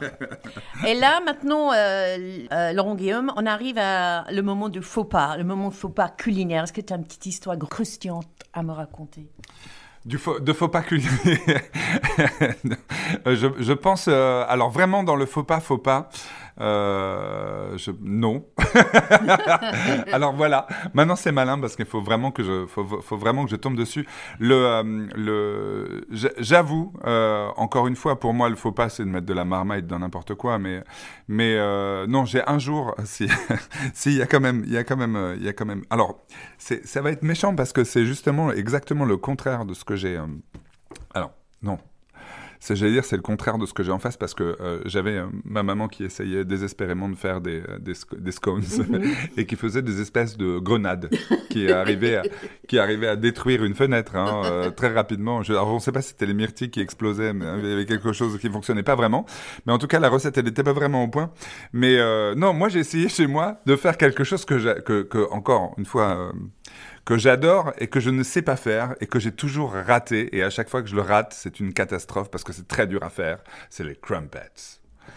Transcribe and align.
Et 0.87 0.93
là, 0.93 1.19
maintenant, 1.25 1.73
euh, 1.73 2.45
euh, 2.53 2.71
Laurent 2.71 2.95
Guillaume, 2.95 3.33
on 3.35 3.45
arrive 3.45 3.77
à 3.77 4.31
le 4.31 4.41
moment 4.41 4.69
du 4.69 4.81
faux 4.81 5.03
pas, 5.03 5.35
le 5.35 5.43
moment 5.43 5.69
faux 5.71 5.89
pas 5.89 6.07
culinaire. 6.07 6.63
Est-ce 6.63 6.73
que 6.73 6.81
tu 6.81 6.93
as 6.93 6.95
une 6.95 7.03
petite 7.03 7.25
histoire 7.25 7.57
croustillante 7.57 8.29
à 8.53 8.63
me 8.63 8.71
raconter? 8.71 9.27
Du 10.05 10.17
faux, 10.17 10.39
de 10.39 10.53
faux 10.53 10.69
pas 10.69 10.83
culinaire. 10.83 11.09
je, 13.25 13.47
je, 13.59 13.73
pense, 13.73 14.07
alors 14.07 14.69
vraiment 14.69 15.03
dans 15.03 15.17
le 15.17 15.25
faux 15.25 15.43
pas, 15.43 15.59
faux 15.59 15.79
pas, 15.79 16.09
euh, 16.59 17.77
je... 17.77 17.91
Non. 18.01 18.45
Alors 20.11 20.33
voilà. 20.33 20.67
Maintenant 20.93 21.15
c'est 21.15 21.31
malin 21.31 21.59
parce 21.59 21.75
qu'il 21.75 21.85
faut 21.85 22.01
vraiment 22.01 22.31
que 22.31 22.43
je, 22.43 22.65
faut, 22.65 23.17
vraiment 23.17 23.45
que 23.45 23.51
je 23.51 23.55
tombe 23.55 23.75
dessus. 23.75 24.07
Le, 24.39 24.55
euh, 24.55 25.07
le, 25.15 26.07
j'avoue, 26.37 26.93
euh, 27.05 27.49
encore 27.57 27.87
une 27.87 27.95
fois, 27.95 28.19
pour 28.19 28.33
moi, 28.33 28.49
le 28.49 28.55
faux 28.55 28.71
pas, 28.71 28.89
c'est 28.89 29.03
de 29.03 29.09
mettre 29.09 29.25
de 29.25 29.33
la 29.33 29.45
marmite 29.45 29.87
dans 29.87 29.99
n'importe 29.99 30.35
quoi. 30.35 30.57
Mais, 30.59 30.83
mais 31.27 31.55
euh, 31.57 32.07
non, 32.07 32.25
j'ai 32.25 32.41
un 32.47 32.59
jour, 32.59 32.95
si, 33.05 33.27
si, 33.93 34.11
il 34.11 34.17
y 34.17 34.21
a 34.21 34.25
quand 34.27 34.39
même, 34.39 34.63
il 34.65 34.73
y 34.73 34.77
a 34.77 34.83
quand 34.83 34.97
même, 34.97 35.35
il 35.37 35.43
y 35.43 35.49
a 35.49 35.53
quand 35.53 35.65
même. 35.65 35.83
Alors, 35.89 36.19
ça 36.57 37.01
va 37.01 37.11
être 37.11 37.23
méchant 37.23 37.55
parce 37.55 37.73
que 37.73 37.83
c'est 37.83 38.05
justement 38.05 38.51
exactement 38.51 39.05
le 39.05 39.17
contraire 39.17 39.65
de 39.65 39.73
ce 39.73 39.85
que 39.85 39.95
j'ai. 39.95 40.19
alors, 41.13 41.31
non, 41.61 41.79
j'allais 42.61 42.91
dire, 42.91 43.05
c'est 43.05 43.15
le 43.15 43.21
contraire 43.21 43.57
de 43.57 43.65
ce 43.65 43.73
que 43.73 43.83
j'ai 43.83 43.91
en 43.91 43.99
face 43.99 44.17
parce 44.17 44.33
que 44.33 44.55
euh, 44.59 44.81
j'avais 44.85 45.17
euh, 45.17 45.25
ma 45.45 45.63
maman 45.63 45.87
qui 45.87 46.03
essayait 46.03 46.45
désespérément 46.45 47.09
de 47.09 47.15
faire 47.15 47.41
des, 47.41 47.61
euh, 47.61 47.79
des, 47.79 48.31
scones 48.31 48.61
mhm. 48.61 49.03
et 49.37 49.45
qui 49.45 49.55
faisait 49.55 49.81
des 49.81 50.01
espèces 50.01 50.37
de 50.37 50.59
grenades 50.59 51.09
qui 51.49 51.71
arrivaient 51.71 52.17
à, 52.17 52.23
qui 52.67 52.79
arrivaient 52.79 53.07
à 53.07 53.15
détruire 53.15 53.63
une 53.63 53.75
fenêtre 53.75 54.15
hein, 54.15 54.71
très 54.75 54.93
rapidement. 54.93 55.43
Je, 55.43 55.53
alors, 55.53 55.69
on 55.69 55.75
ne 55.75 55.79
sait 55.79 55.91
pas 55.91 56.01
si 56.01 56.09
c'était 56.09 56.25
les 56.25 56.33
myrtilles 56.33 56.69
qui 56.69 56.81
explosaient, 56.81 57.33
mais 57.33 57.45
il 57.63 57.69
y 57.69 57.73
avait 57.73 57.85
quelque 57.85 58.11
chose 58.11 58.37
qui 58.39 58.49
fonctionnait 58.49 58.83
pas 58.83 58.95
vraiment. 58.95 59.25
Mais 59.65 59.73
en 59.73 59.77
tout 59.77 59.87
cas, 59.87 59.99
la 59.99 60.09
recette, 60.09 60.37
elle 60.37 60.45
n'était 60.45 60.63
pas 60.63 60.73
vraiment 60.73 61.03
au 61.03 61.07
point. 61.07 61.31
Mais 61.73 61.97
non, 62.35 62.53
moi, 62.53 62.69
j'ai 62.69 62.79
essayé 62.79 63.09
chez 63.09 63.27
moi 63.27 63.59
de 63.65 63.75
faire 63.75 63.97
quelque 63.97 64.23
chose 64.23 64.45
que, 64.45 64.79
que, 64.81 65.03
que 65.03 65.31
encore 65.31 65.73
une 65.77 65.85
fois 65.85 66.31
que 67.07 67.17
j'adore 67.17 67.71
et 67.77 67.87
que 67.87 68.01
je 68.01 68.09
ne 68.09 68.21
sais 68.21 68.41
pas 68.41 68.57
faire 68.57 68.93
et 68.99 69.07
que 69.07 69.17
j'ai 69.17 69.31
toujours 69.31 69.71
raté. 69.71 70.35
Et 70.35 70.43
à 70.43 70.49
chaque 70.49 70.67
fois 70.67 70.81
que 70.81 70.89
je 70.89 70.95
le 70.95 71.01
rate, 71.01 71.33
c'est 71.33 71.61
une 71.61 71.71
catastrophe 71.73 72.29
parce 72.29 72.43
que 72.43 72.51
c'est 72.51 72.67
très 72.67 72.85
dur 72.85 73.01
à 73.01 73.09
faire. 73.09 73.39
C'est 73.69 73.85
les 73.85 73.95
crumpets. 73.95 74.51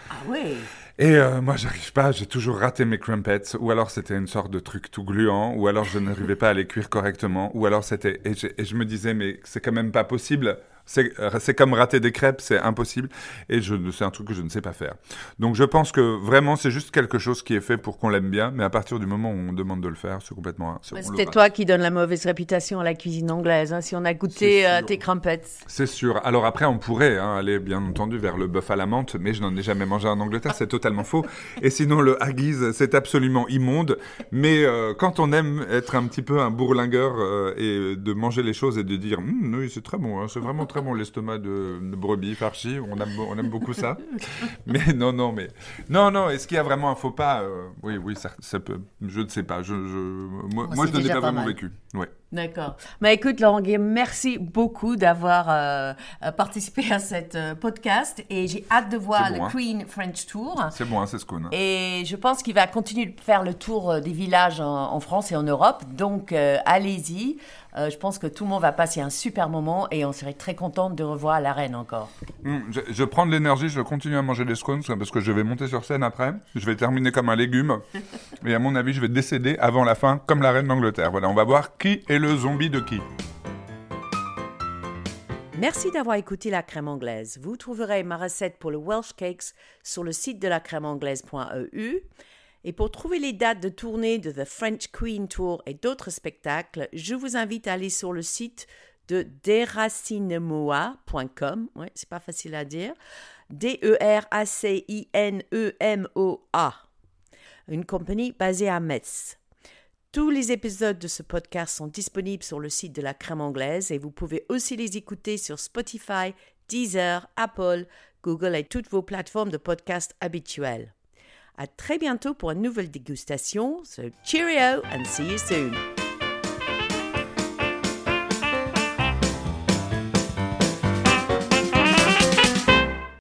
Ah 0.09 0.14
oui 0.29 0.55
Et 1.00 1.16
euh, 1.16 1.40
moi, 1.40 1.57
j'arrive 1.57 1.92
pas, 1.92 2.12
j'ai 2.12 2.26
toujours 2.26 2.59
raté 2.59 2.85
mes 2.85 2.98
crumpets, 3.00 3.57
ou 3.59 3.72
alors 3.72 3.90
c'était 3.90 4.16
une 4.16 4.29
sorte 4.29 4.53
de 4.53 4.61
truc 4.61 4.92
tout 4.92 5.03
gluant, 5.03 5.53
ou 5.57 5.66
alors 5.66 5.85
je 5.85 5.98
n'arrivais 5.98 6.37
pas 6.37 6.50
à 6.50 6.55
les 6.55 6.68
cuire 6.68 6.90
correctement, 6.90 7.50
ou 7.55 7.66
alors 7.66 7.83
c'était... 7.83 8.20
Et, 8.24 8.35
et, 8.57 8.64
je 8.64 8.76
me 8.76 8.85
disais, 8.85 9.12
mais 9.12 9.40
c'est 9.42 9.61
quand 9.61 9.72
même 9.72 9.90
pas 9.90 10.05
possible 10.05 10.59
c'est 10.87 11.55
comme 11.55 11.75
rater 11.75 12.01
des 12.01 12.12
crêpes, 12.12 12.40
c'est 12.40 12.59
impossible. 12.59 13.09
Et 13.49 13.61
c'est 13.93 14.05
un 14.05 14.11
truc 14.11 14.29
que 14.29 14.35
je 14.35 14.43
ne 14.43 14.49
sais 14.49 14.61
pas 14.61 14.73
faire. 14.73 14.95
Donc 15.38 15.55
je 15.55 15.64
pense 15.64 15.93
que 15.93 16.01
vraiment, 16.01 16.57
c'est 16.57 16.71
juste 16.71 16.90
quelque 16.90 17.19
chose 17.19 17.43
qui 17.43 17.55
est 17.55 17.61
fait 17.61 17.77
pour 17.77 17.99
qu'on 17.99 18.09
l'aime 18.09 18.31
bien. 18.31 18.51
Mais 18.51 18.64
à 18.64 18.71
partir 18.71 18.99
du 18.99 19.07
moment 19.07 19.31
où 19.31 19.37
on 19.37 19.53
demande 19.53 19.81
de 19.81 19.88
le 19.88 19.95
faire, 19.95 20.19
c'est 20.23 20.35
complètement. 20.35 20.79
C'est 20.83 21.31
toi 21.31 21.51
qui 21.51 21.64
donne 21.64 21.81
la 21.81 21.90
mauvaise 21.90 22.27
réputation 22.27 22.81
à 22.81 22.85
la 22.85 22.95
cuisine 22.95 23.31
anglaise. 23.31 23.73
Hein, 23.73 23.81
si 23.81 23.95
on 23.95 24.05
a 24.05 24.14
goûté 24.14 24.66
euh, 24.66 24.83
tes 24.83 24.99
crumpets. 24.99 25.43
C'est 25.66 25.87
sûr. 25.87 26.21
Alors 26.25 26.45
après, 26.45 26.64
on 26.64 26.79
pourrait 26.79 27.19
hein, 27.19 27.37
aller 27.37 27.59
bien 27.59 27.83
entendu 27.83 28.19
vers 28.19 28.37
le 28.37 28.47
bœuf 28.47 28.71
à 28.71 28.77
la 28.77 28.87
menthe, 28.87 29.16
mais 29.19 29.35
je 29.35 29.43
n'en 29.43 29.57
ai 29.57 29.62
jamais 29.62 29.87
mangé 29.87 30.09
en 30.09 30.21
Angleterre. 30.21 30.55
C'est 30.55 30.66
totalement 30.66 31.05
faux. 31.05 31.25
Et 31.62 31.71
sinon, 31.71 32.01
le 32.01 32.23
haggis, 32.23 32.73
c'est 32.73 32.95
absolument 32.95 33.47
immonde. 33.49 33.99
Mais 34.33 34.64
euh, 34.64 34.95
quand 34.95 35.21
on 35.21 35.33
aime 35.33 35.64
être 35.71 35.95
un 35.95 36.07
petit 36.07 36.23
peu 36.23 36.40
un 36.40 36.51
bourlingueur 36.51 37.55
et 37.57 37.97
de 37.97 38.12
manger 38.12 38.43
les 38.43 38.53
choses 38.53 38.79
et 38.79 38.85
de 38.85 38.97
dire, 38.97 39.19
hum, 39.19 39.55
oui, 39.59 39.71
c'est 39.73 39.83
très 39.83 39.99
bon, 39.99 40.21
hein, 40.21 40.27
c'est 40.29 40.40
vraiment 40.40 40.66
très 40.70 40.80
bon 40.80 40.94
l'estomac 40.94 41.38
de, 41.38 41.78
brebis 41.80 42.35
farci. 42.35 42.78
On 42.80 42.96
aime, 42.96 43.18
on 43.18 43.37
aime 43.37 43.50
beaucoup 43.50 43.72
ça. 43.72 43.96
mais 44.66 44.92
non, 44.94 45.12
non, 45.12 45.33
mais 45.33 45.48
non, 45.88 46.11
non. 46.11 46.30
Est-ce 46.30 46.46
qu'il 46.46 46.56
y 46.56 46.61
a 46.61 46.62
vraiment 46.62 46.90
un 46.90 46.94
faux 46.94 47.11
pas 47.11 47.42
euh, 47.42 47.68
Oui, 47.83 47.96
oui, 47.96 48.14
ça, 48.16 48.61
peut. 48.61 48.80
Je 49.06 49.20
ne 49.20 49.28
sais 49.28 49.42
pas. 49.42 49.62
Je, 49.62 49.74
moi, 49.74 50.68
moi 50.74 50.87
je 50.87 50.92
n'en 50.92 51.00
ai 51.00 51.09
pas, 51.09 51.20
vraiment 51.20 51.44
vécu. 51.44 51.72
Ouais. 51.94 52.09
D'accord. 52.33 52.76
Mais 53.00 53.14
écoute, 53.14 53.40
Laurent 53.40 53.61
merci 53.80 54.38
beaucoup 54.38 54.94
d'avoir 54.94 55.50
euh, 55.50 55.92
euh, 56.22 56.30
participé 56.30 56.85
à 56.92 57.00
cette 57.00 57.37
podcast 57.61 58.24
et 58.30 58.46
j'ai 58.46 58.64
hâte 58.70 58.88
de 58.88 58.96
voir 58.96 59.30
le 59.30 59.40
hein. 59.40 59.48
Queen 59.50 59.85
French 59.87 60.26
Tour. 60.26 60.62
C'est 60.70 60.85
bon, 60.85 61.00
hein, 61.00 61.06
c'est 61.06 61.18
ce 61.18 61.26
qu'on 61.26 61.44
a. 61.44 61.48
Et 61.50 62.04
je 62.06 62.14
pense 62.14 62.44
qu'il 62.44 62.54
va 62.54 62.68
continuer 62.68 63.06
de 63.06 63.20
faire 63.20 63.42
le 63.42 63.54
tour 63.54 64.00
des 64.00 64.12
villages 64.12 64.61
en, 64.61 64.92
en 64.92 65.00
France 65.00 65.33
et 65.33 65.37
en 65.37 65.42
Europe. 65.42 65.83
Donc, 65.92 66.33
allez-y. 66.33 67.38
Euh, 67.76 67.90
je 67.90 67.96
pense 67.96 68.18
que 68.18 68.26
tout 68.26 68.44
le 68.44 68.50
monde 68.50 68.62
va 68.62 68.72
passer 68.72 69.00
un 69.00 69.11
super 69.11 69.48
moment 69.48 69.87
et 69.90 70.04
on 70.04 70.12
serait 70.12 70.33
très 70.33 70.54
contente 70.54 70.96
de 70.96 71.04
revoir 71.04 71.40
la 71.40 71.52
reine 71.52 71.74
encore. 71.74 72.11
Hum, 72.44 72.64
je, 72.70 73.04
prends 73.04 73.26
de 73.26 73.30
l'énergie, 73.30 73.68
je 73.68 73.80
continue 73.80 74.16
à 74.16 74.22
manger 74.22 74.44
des 74.44 74.54
scones 74.54 74.83
parce 74.85 75.11
que 75.11 75.20
je 75.20 75.33
vais 75.33 75.44
monter 75.44 75.68
sur 75.68 75.85
scène 75.85 76.02
après. 76.02 76.35
Je 76.54 76.66
vais 76.66 76.76
terminer 76.76 77.12
comme 77.12 77.28
un 77.28 77.37
légume. 77.37 77.80
et 78.46 78.54
à 78.54 78.59
mon 78.59 78.74
avis, 78.74 78.92
je 78.92 79.00
vais 79.00 79.09
décéder 79.09 79.56
avant 79.59 79.85
la 79.85 79.94
fin 79.94 80.18
comme 80.26 80.42
la 80.42 80.52
reine 80.52 80.66
d'Angleterre. 80.66 81.11
Voilà, 81.11 81.28
on 81.28 81.35
va 81.35 81.44
voir 81.44 81.76
qui 81.76 82.02
est 82.09 82.18
le 82.18 82.37
zombie 82.37 82.70
de 82.70 82.80
qui. 82.80 83.00
Merci 85.61 85.90
d'avoir 85.90 86.16
écouté 86.16 86.48
la 86.48 86.62
crème 86.62 86.88
anglaise. 86.88 87.38
Vous 87.42 87.54
trouverez 87.54 88.02
ma 88.02 88.16
recette 88.16 88.56
pour 88.59 88.70
le 88.70 88.78
Welsh 88.78 89.12
Cakes 89.14 89.52
sur 89.83 90.02
le 90.02 90.11
site 90.11 90.40
de 90.40 90.48
la 90.48 90.59
crème 90.59 90.87
anglaise.eu. 90.87 92.00
Et 92.64 92.73
pour 92.73 92.90
trouver 92.90 93.18
les 93.18 93.33
dates 93.33 93.62
de 93.62 93.70
tournée 93.70 94.18
de 94.18 94.31
The 94.31 94.44
French 94.44 94.88
Queen 94.92 95.29
Tour 95.29 95.62
et 95.64 95.73
d'autres 95.75 96.11
spectacles, 96.11 96.88
je 96.92 97.14
vous 97.14 97.37
invite 97.37 97.66
à 97.66 97.73
aller 97.75 97.88
sur 97.88 98.12
le 98.12 98.23
site 98.23 98.66
de 99.09 99.27
deracinemoa.com. 99.42 101.68
Ouais, 101.75 101.90
c'est 101.94 102.09
pas 102.09 102.20
facile 102.20 102.55
à 102.55 102.64
dire. 102.64 102.94
D-E-R-A-C-I-N-E-M-O-A. 103.49 103.94
Une 107.68 107.87
compagnie 107.87 108.33
basée 108.33 108.68
à 108.68 108.81
Metz. 108.81 109.38
Tous 110.12 110.29
les 110.29 110.53
épisodes 110.53 110.99
de 110.99 111.09
ce 111.09 111.23
podcast 111.23 111.77
sont 111.77 111.87
disponibles 111.87 112.42
sur 112.42 112.61
le 112.61 112.68
site 112.68 112.94
de 112.94 113.03
la 113.03 113.14
crème 113.14 113.40
anglaise 113.40 113.90
et 113.92 113.99
vous 113.99 114.11
pouvez 114.11 114.44
aussi 114.49 114.77
les 114.77 114.96
écouter 114.96 115.38
sur 115.38 115.61
Spotify, 115.61 116.35
Deezer, 116.68 117.29
Apple, 117.37 117.87
Google 118.23 118.57
et 118.57 118.64
toutes 118.64 118.90
vos 118.90 119.03
plateformes 119.03 119.51
de 119.51 119.57
podcast 119.57 120.14
habituelles. 120.20 120.92
À 121.61 121.66
très 121.66 121.99
bientôt 121.99 122.33
pour 122.33 122.53
une 122.53 122.62
nouvelle 122.62 122.90
dégustation. 122.90 123.85
So 123.85 124.05
cheerio 124.25 124.81
and 124.94 125.05
see 125.05 125.31
you 125.31 125.37
soon. 125.37 125.99